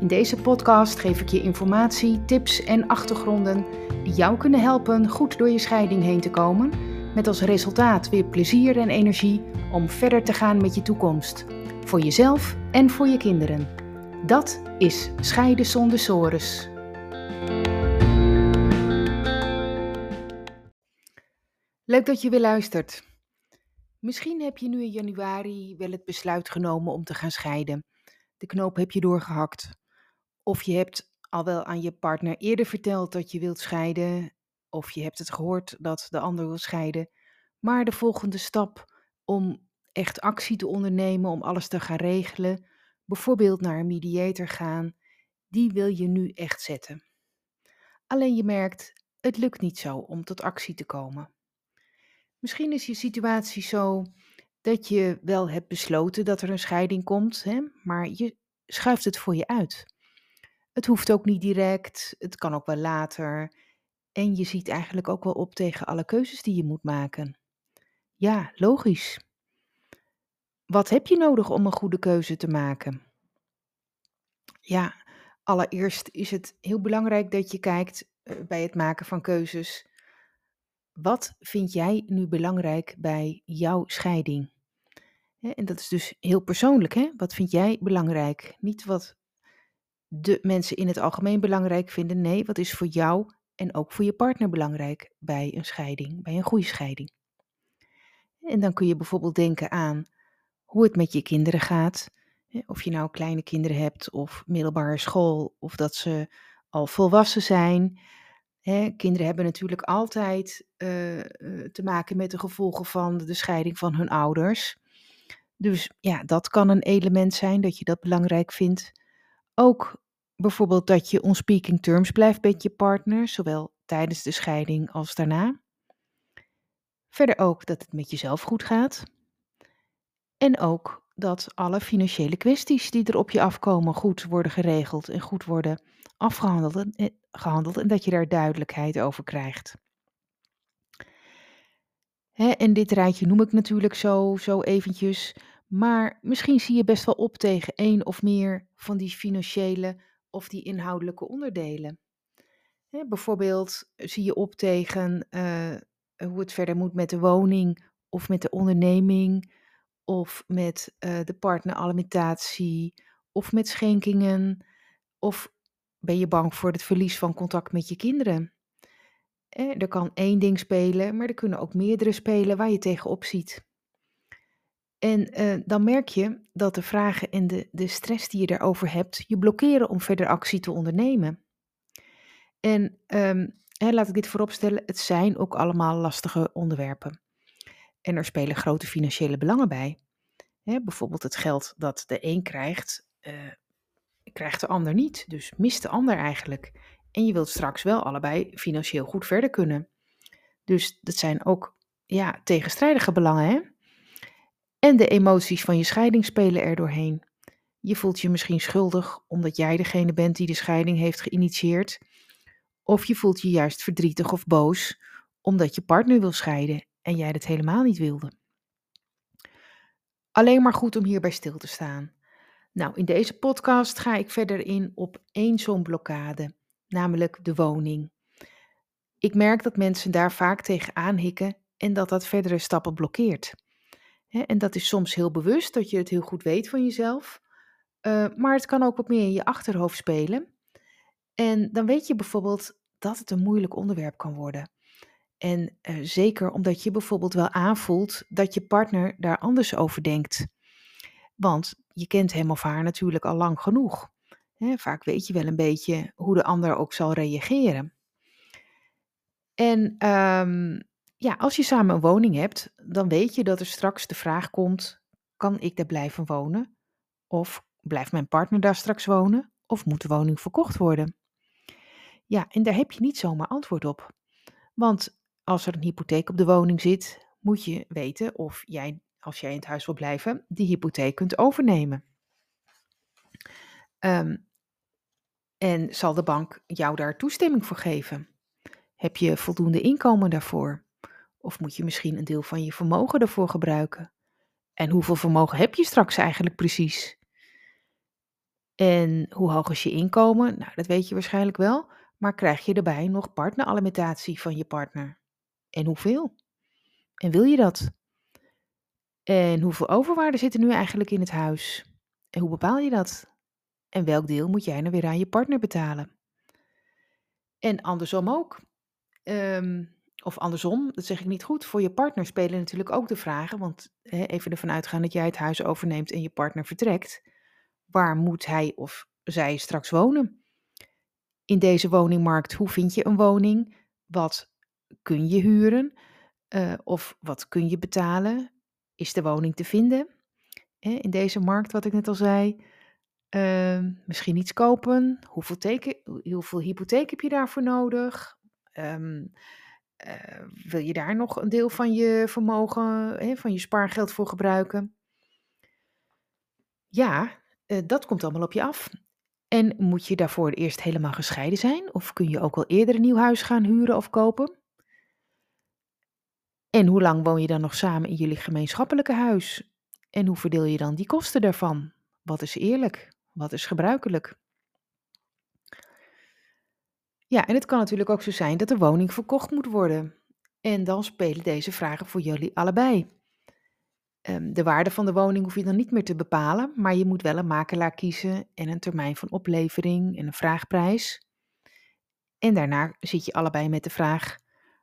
[0.00, 3.64] In deze podcast geef ik je informatie, tips en achtergronden
[4.04, 6.72] die jou kunnen helpen goed door je scheiding heen te komen,
[7.14, 11.44] met als resultaat weer plezier en energie om verder te gaan met je toekomst,
[11.84, 13.68] voor jezelf en voor je kinderen.
[14.26, 16.68] Dat is Scheiden zonder sores.
[21.84, 23.02] Leuk dat je weer luistert.
[23.98, 27.84] Misschien heb je nu in januari wel het besluit genomen om te gaan scheiden.
[28.36, 29.86] De knoop heb je doorgehakt.
[30.48, 34.34] Of je hebt al wel aan je partner eerder verteld dat je wilt scheiden,
[34.68, 37.08] of je hebt het gehoord dat de ander wil scheiden.
[37.58, 38.92] Maar de volgende stap
[39.24, 42.66] om echt actie te ondernemen, om alles te gaan regelen,
[43.04, 44.96] bijvoorbeeld naar een mediator gaan,
[45.48, 47.02] die wil je nu echt zetten.
[48.06, 51.30] Alleen je merkt, het lukt niet zo om tot actie te komen.
[52.38, 54.04] Misschien is je situatie zo
[54.60, 59.18] dat je wel hebt besloten dat er een scheiding komt, hè, maar je schuift het
[59.18, 59.96] voor je uit.
[60.78, 63.52] Het hoeft ook niet direct, het kan ook wel later.
[64.12, 67.38] En je ziet eigenlijk ook wel op tegen alle keuzes die je moet maken.
[68.14, 69.20] Ja, logisch.
[70.66, 73.02] Wat heb je nodig om een goede keuze te maken?
[74.60, 75.04] Ja,
[75.42, 79.86] allereerst is het heel belangrijk dat je kijkt eh, bij het maken van keuzes.
[80.92, 84.50] Wat vind jij nu belangrijk bij jouw scheiding?
[85.40, 86.94] En dat is dus heel persoonlijk.
[86.94, 87.12] Hè?
[87.16, 88.56] Wat vind jij belangrijk?
[88.58, 89.17] Niet wat
[90.08, 92.20] de mensen in het algemeen belangrijk vinden.
[92.20, 96.36] Nee, wat is voor jou en ook voor je partner belangrijk bij een scheiding, bij
[96.36, 97.10] een goede scheiding.
[98.42, 100.06] En dan kun je bijvoorbeeld denken aan
[100.64, 102.10] hoe het met je kinderen gaat.
[102.66, 106.34] Of je nou kleine kinderen hebt of middelbare school of dat ze
[106.68, 108.00] al volwassen zijn.
[108.96, 111.26] kinderen hebben natuurlijk altijd eh, eh,
[111.72, 114.78] te maken met de gevolgen van de scheiding van hun ouders.
[115.56, 118.92] Dus ja, dat kan een element zijn dat je dat belangrijk vindt.
[119.60, 120.02] Ook
[120.36, 125.14] bijvoorbeeld dat je on speaking terms blijft met je partner, zowel tijdens de scheiding als
[125.14, 125.60] daarna.
[127.10, 129.02] Verder ook dat het met jezelf goed gaat.
[130.36, 135.20] En ook dat alle financiële kwesties die er op je afkomen goed worden geregeld en
[135.20, 135.82] goed worden
[136.16, 139.76] afgehandeld en, eh, gehandeld, en dat je daar duidelijkheid over krijgt.
[142.32, 145.34] En dit rijtje noem ik natuurlijk zo, zo eventjes,
[145.68, 150.00] maar misschien zie je best wel op tegen één of meer van die financiële
[150.30, 151.98] of die inhoudelijke onderdelen.
[152.90, 155.76] Bijvoorbeeld zie je op tegen uh,
[156.16, 159.54] hoe het verder moet met de woning of met de onderneming
[160.04, 162.94] of met uh, de partneralimentatie
[163.32, 164.64] of met schenkingen
[165.18, 165.52] of
[165.98, 168.52] ben je bang voor het verlies van contact met je kinderen.
[169.48, 173.67] er kan één ding spelen, maar er kunnen ook meerdere spelen waar je tegenop ziet.
[174.98, 178.92] En uh, dan merk je dat de vragen en de, de stress die je daarover
[178.92, 181.42] hebt, je blokkeren om verder actie te ondernemen.
[182.60, 187.20] En um, hè, laat ik dit vooropstellen, het zijn ook allemaal lastige onderwerpen.
[188.00, 189.98] En er spelen grote financiële belangen bij.
[190.62, 193.32] Hè, bijvoorbeeld het geld dat de een krijgt, uh,
[194.32, 195.24] krijgt de ander niet.
[195.28, 196.72] Dus mist de ander eigenlijk.
[197.10, 199.88] En je wilt straks wel allebei financieel goed verder kunnen.
[200.64, 201.76] Dus dat zijn ook
[202.06, 203.60] ja, tegenstrijdige belangen, hè?
[204.78, 207.22] En de emoties van je scheiding spelen er doorheen.
[207.80, 211.98] Je voelt je misschien schuldig omdat jij degene bent die de scheiding heeft geïnitieerd.
[212.82, 215.00] Of je voelt je juist verdrietig of boos
[215.40, 218.32] omdat je partner wil scheiden en jij dat helemaal niet wilde.
[220.32, 222.12] Alleen maar goed om hierbij stil te staan.
[222.72, 226.54] Nou, in deze podcast ga ik verder in op één zo'n blokkade,
[226.88, 228.10] namelijk de woning.
[229.18, 233.54] Ik merk dat mensen daar vaak tegen aanhikken en dat dat verdere stappen blokkeert
[234.28, 237.42] en dat is soms heel bewust, dat je het heel goed weet van jezelf.
[238.02, 240.46] Uh, maar het kan ook wat meer in je achterhoofd spelen.
[241.34, 244.70] En dan weet je bijvoorbeeld dat het een moeilijk onderwerp kan worden.
[245.38, 250.46] En uh, zeker omdat je bijvoorbeeld wel aanvoelt dat je partner daar anders over denkt.
[251.34, 254.10] Want je kent hem of haar natuurlijk al lang genoeg.
[254.58, 257.92] vaak weet je wel een beetje hoe de ander ook zal reageren.
[259.54, 260.82] En um,
[261.18, 264.50] ja, als je samen een woning hebt, dan weet je dat er straks de vraag
[264.50, 265.02] komt:
[265.36, 266.76] kan ik daar blijven wonen?
[267.26, 269.52] Of blijft mijn partner daar straks wonen?
[269.66, 271.16] Of moet de woning verkocht worden?
[272.26, 274.12] Ja, en daar heb je niet zomaar antwoord op.
[274.74, 279.40] Want als er een hypotheek op de woning zit, moet je weten of jij, als
[279.40, 282.04] jij in het huis wil blijven, die hypotheek kunt overnemen.
[283.98, 284.36] Ehm,
[285.58, 288.28] en zal de bank jou daar toestemming voor geven?
[288.94, 290.86] Heb je voldoende inkomen daarvoor?
[291.48, 294.12] Of moet je misschien een deel van je vermogen daarvoor gebruiken?
[294.74, 297.18] En hoeveel vermogen heb je straks eigenlijk precies?
[298.74, 300.58] En hoe hoog is je inkomen?
[300.58, 301.90] Nou, dat weet je waarschijnlijk wel.
[302.16, 305.18] Maar krijg je erbij nog partneralimentatie van je partner?
[305.70, 306.34] En hoeveel?
[307.14, 307.90] En wil je dat?
[309.22, 311.84] En hoeveel overwaarde zit er nu eigenlijk in het huis?
[312.30, 313.34] En hoe bepaal je dat?
[313.88, 316.10] En welk deel moet jij nou weer aan je partner betalen?
[317.58, 318.60] En andersom ook.
[319.22, 319.84] Ehm,
[320.28, 321.64] of andersom, dat zeg ik niet goed.
[321.64, 323.58] Voor je partner spelen natuurlijk ook de vragen.
[323.58, 327.22] Want hè, even ervan uitgaan dat jij het huis overneemt en je partner vertrekt.
[327.86, 330.42] Waar moet hij of zij straks wonen?
[331.44, 333.76] In deze woningmarkt, hoe vind je een woning?
[334.06, 334.50] Wat
[335.02, 335.92] kun je huren?
[336.54, 338.50] Uh, of wat kun je betalen?
[338.94, 340.08] Is de woning te vinden?
[340.80, 342.64] in deze markt, wat ik net al zei.
[343.36, 345.18] Uh, misschien iets kopen.
[345.26, 348.38] Hoeveel, teken, hoeveel hypotheek heb je daarvoor nodig?
[348.72, 349.24] Uh,
[350.64, 354.96] wil je daar nog een deel van je vermogen, hè, van je spaargeld voor gebruiken?
[356.88, 357.30] Ja,
[357.66, 358.90] uh, dat komt allemaal op je af.
[359.48, 361.94] En moet je daarvoor eerst helemaal gescheiden zijn?
[361.94, 364.58] Of kun je ook al eerder een nieuw huis gaan huren of kopen?
[366.70, 369.72] En hoe lang woon je dan nog samen in jullie gemeenschappelijke huis?
[370.10, 371.92] En hoe verdeel je dan die kosten daarvan?
[372.22, 373.12] Wat is eerlijk?
[373.32, 374.38] Wat is gebruikelijk?
[377.28, 380.14] Ja, en het kan natuurlijk ook zo zijn dat de woning verkocht moet worden.
[380.60, 383.10] En dan spelen deze vragen voor jullie allebei.
[384.22, 387.04] Um, de waarde van de woning hoef je dan niet meer te bepalen, maar je
[387.04, 391.22] moet wel een makelaar kiezen en een termijn van oplevering en een vraagprijs.
[392.38, 394.38] En daarna zit je allebei met de vraag: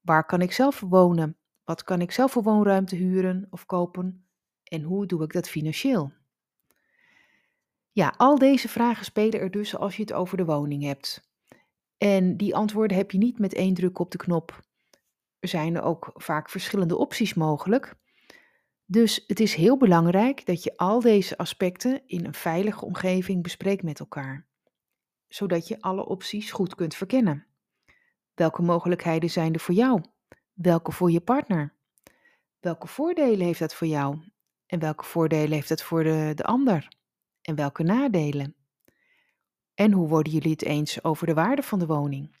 [0.00, 1.36] waar kan ik zelf wonen?
[1.64, 4.26] Wat kan ik zelf voor woonruimte huren of kopen?
[4.64, 6.12] En hoe doe ik dat financieel?
[7.92, 11.27] Ja, al deze vragen spelen er dus als je het over de woning hebt.
[11.98, 14.62] En die antwoorden heb je niet met één druk op de knop.
[15.38, 17.94] Er zijn ook vaak verschillende opties mogelijk.
[18.84, 23.82] Dus het is heel belangrijk dat je al deze aspecten in een veilige omgeving bespreekt
[23.82, 24.46] met elkaar,
[25.28, 27.46] zodat je alle opties goed kunt verkennen.
[28.34, 30.02] Welke mogelijkheden zijn er voor jou?
[30.52, 31.74] Welke voor je partner?
[32.60, 34.18] Welke voordelen heeft dat voor jou?
[34.66, 36.88] En welke voordelen heeft dat voor de, de ander?
[37.42, 38.57] En welke nadelen?
[39.78, 42.36] En hoe worden jullie het eens over de waarde van de woning?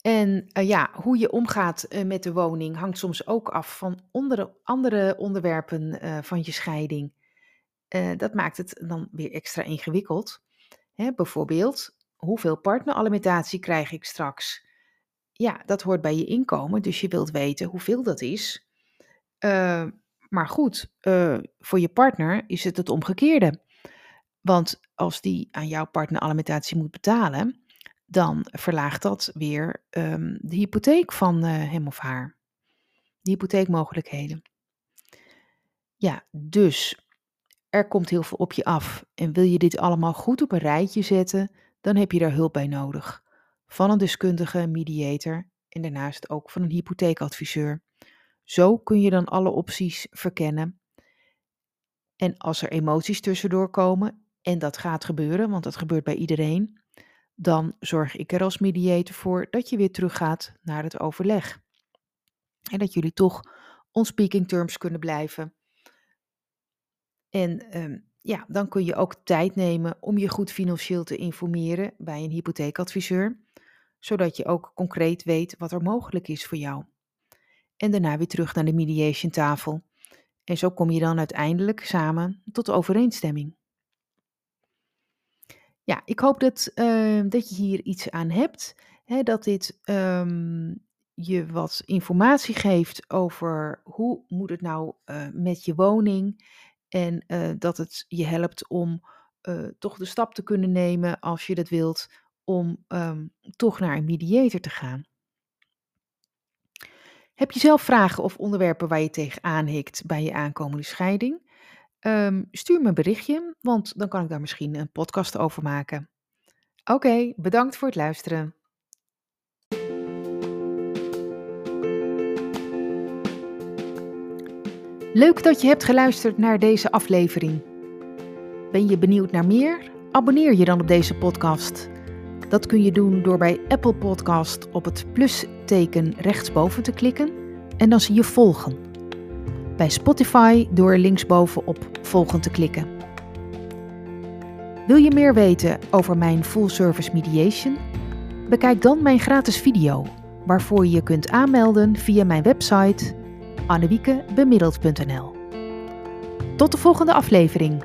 [0.00, 4.00] En uh, ja, hoe je omgaat uh, met de woning hangt soms ook af van
[4.10, 7.12] onder, andere onderwerpen uh, van je scheiding.
[8.16, 10.42] dat maakt het dan weer extra ingewikkeld.
[10.94, 14.66] Hè, bijvoorbeeld, hoeveel partneralimentatie krijg ik straks?
[15.32, 18.68] Ja, dat hoort bij je inkomen, dus je wilt weten hoeveel dat is.
[20.28, 20.92] maar goed,
[21.58, 23.64] voor je partner is het het omgekeerde.
[24.46, 27.60] Want als die aan jouw partneralimentatie moet betalen,
[28.06, 32.36] dan verlaagt dat weer um, de hypotheek van uh, hem of haar.
[33.20, 34.42] De hypotheekmogelijkheden.
[35.96, 37.06] Ja, dus
[37.70, 39.04] er komt heel veel op je af.
[39.14, 41.50] En wil je dit allemaal goed op een rijtje zetten,
[41.80, 43.22] dan heb je daar hulp bij nodig.
[43.66, 47.82] Van een deskundige mediator en daarnaast ook van een hypotheekadviseur.
[48.44, 50.80] Zo kun je dan alle opties verkennen.
[52.16, 56.80] En als er emoties tussendoor komen, en dat gaat gebeuren, want dat gebeurt bij iedereen,
[57.34, 61.60] dan zorg ik er als mediator voor dat je weer teruggaat naar het overleg.
[62.70, 63.40] En dat jullie toch
[63.90, 65.54] on speaking terms kunnen blijven.
[67.28, 71.94] En um, ja, dan kun je ook tijd nemen om je goed financieel te informeren
[71.98, 73.40] bij een hypotheekadviseur,
[73.98, 76.84] zodat je ook concreet weet wat er mogelijk is voor jou.
[77.76, 79.82] En daarna weer terug naar de mediation tafel.
[80.44, 83.56] En zo kom je dan uiteindelijk samen tot overeenstemming.
[85.86, 88.74] Ja, ik hoop dat, uh, dat je hier iets aan hebt.
[89.04, 95.64] Hè, dat dit um, je wat informatie geeft over hoe moet het nou uh, met
[95.64, 96.44] je woning.
[96.88, 99.00] En uh, dat het je helpt om
[99.78, 102.10] toch de stap te kunnen nemen als je dat wilt.
[102.44, 105.04] Om um, toch naar een mediator te gaan.
[107.34, 111.45] Heb je zelf vragen of onderwerpen waar je tegenaan hikt bij je aankomende scheiding?
[112.06, 116.10] Um, stuur me een berichtje, want dan kan ik daar misschien een podcast over maken.
[116.84, 118.54] Oké, bedankt voor het luisteren.
[125.12, 127.62] Leuk dat je hebt geluisterd naar deze aflevering.
[128.72, 129.90] Ben je benieuwd naar meer?
[130.12, 131.88] Abonneer je dan op deze podcast.
[132.48, 137.30] Dat kun je doen door bij Apple Podcast op het plusteken rechtsboven te klikken
[137.76, 138.85] en dan zie je volgen.
[139.76, 142.86] Bij Spotify door linksboven op volgen te klikken.
[144.86, 147.76] Wil je meer weten over mijn full service mediation?
[148.48, 150.06] Bekijk dan mijn gratis video,
[150.46, 153.14] waarvoor je je kunt aanmelden via mijn website
[153.66, 155.34] annewiekebemiddeld.nl.
[156.56, 157.84] Tot de volgende aflevering.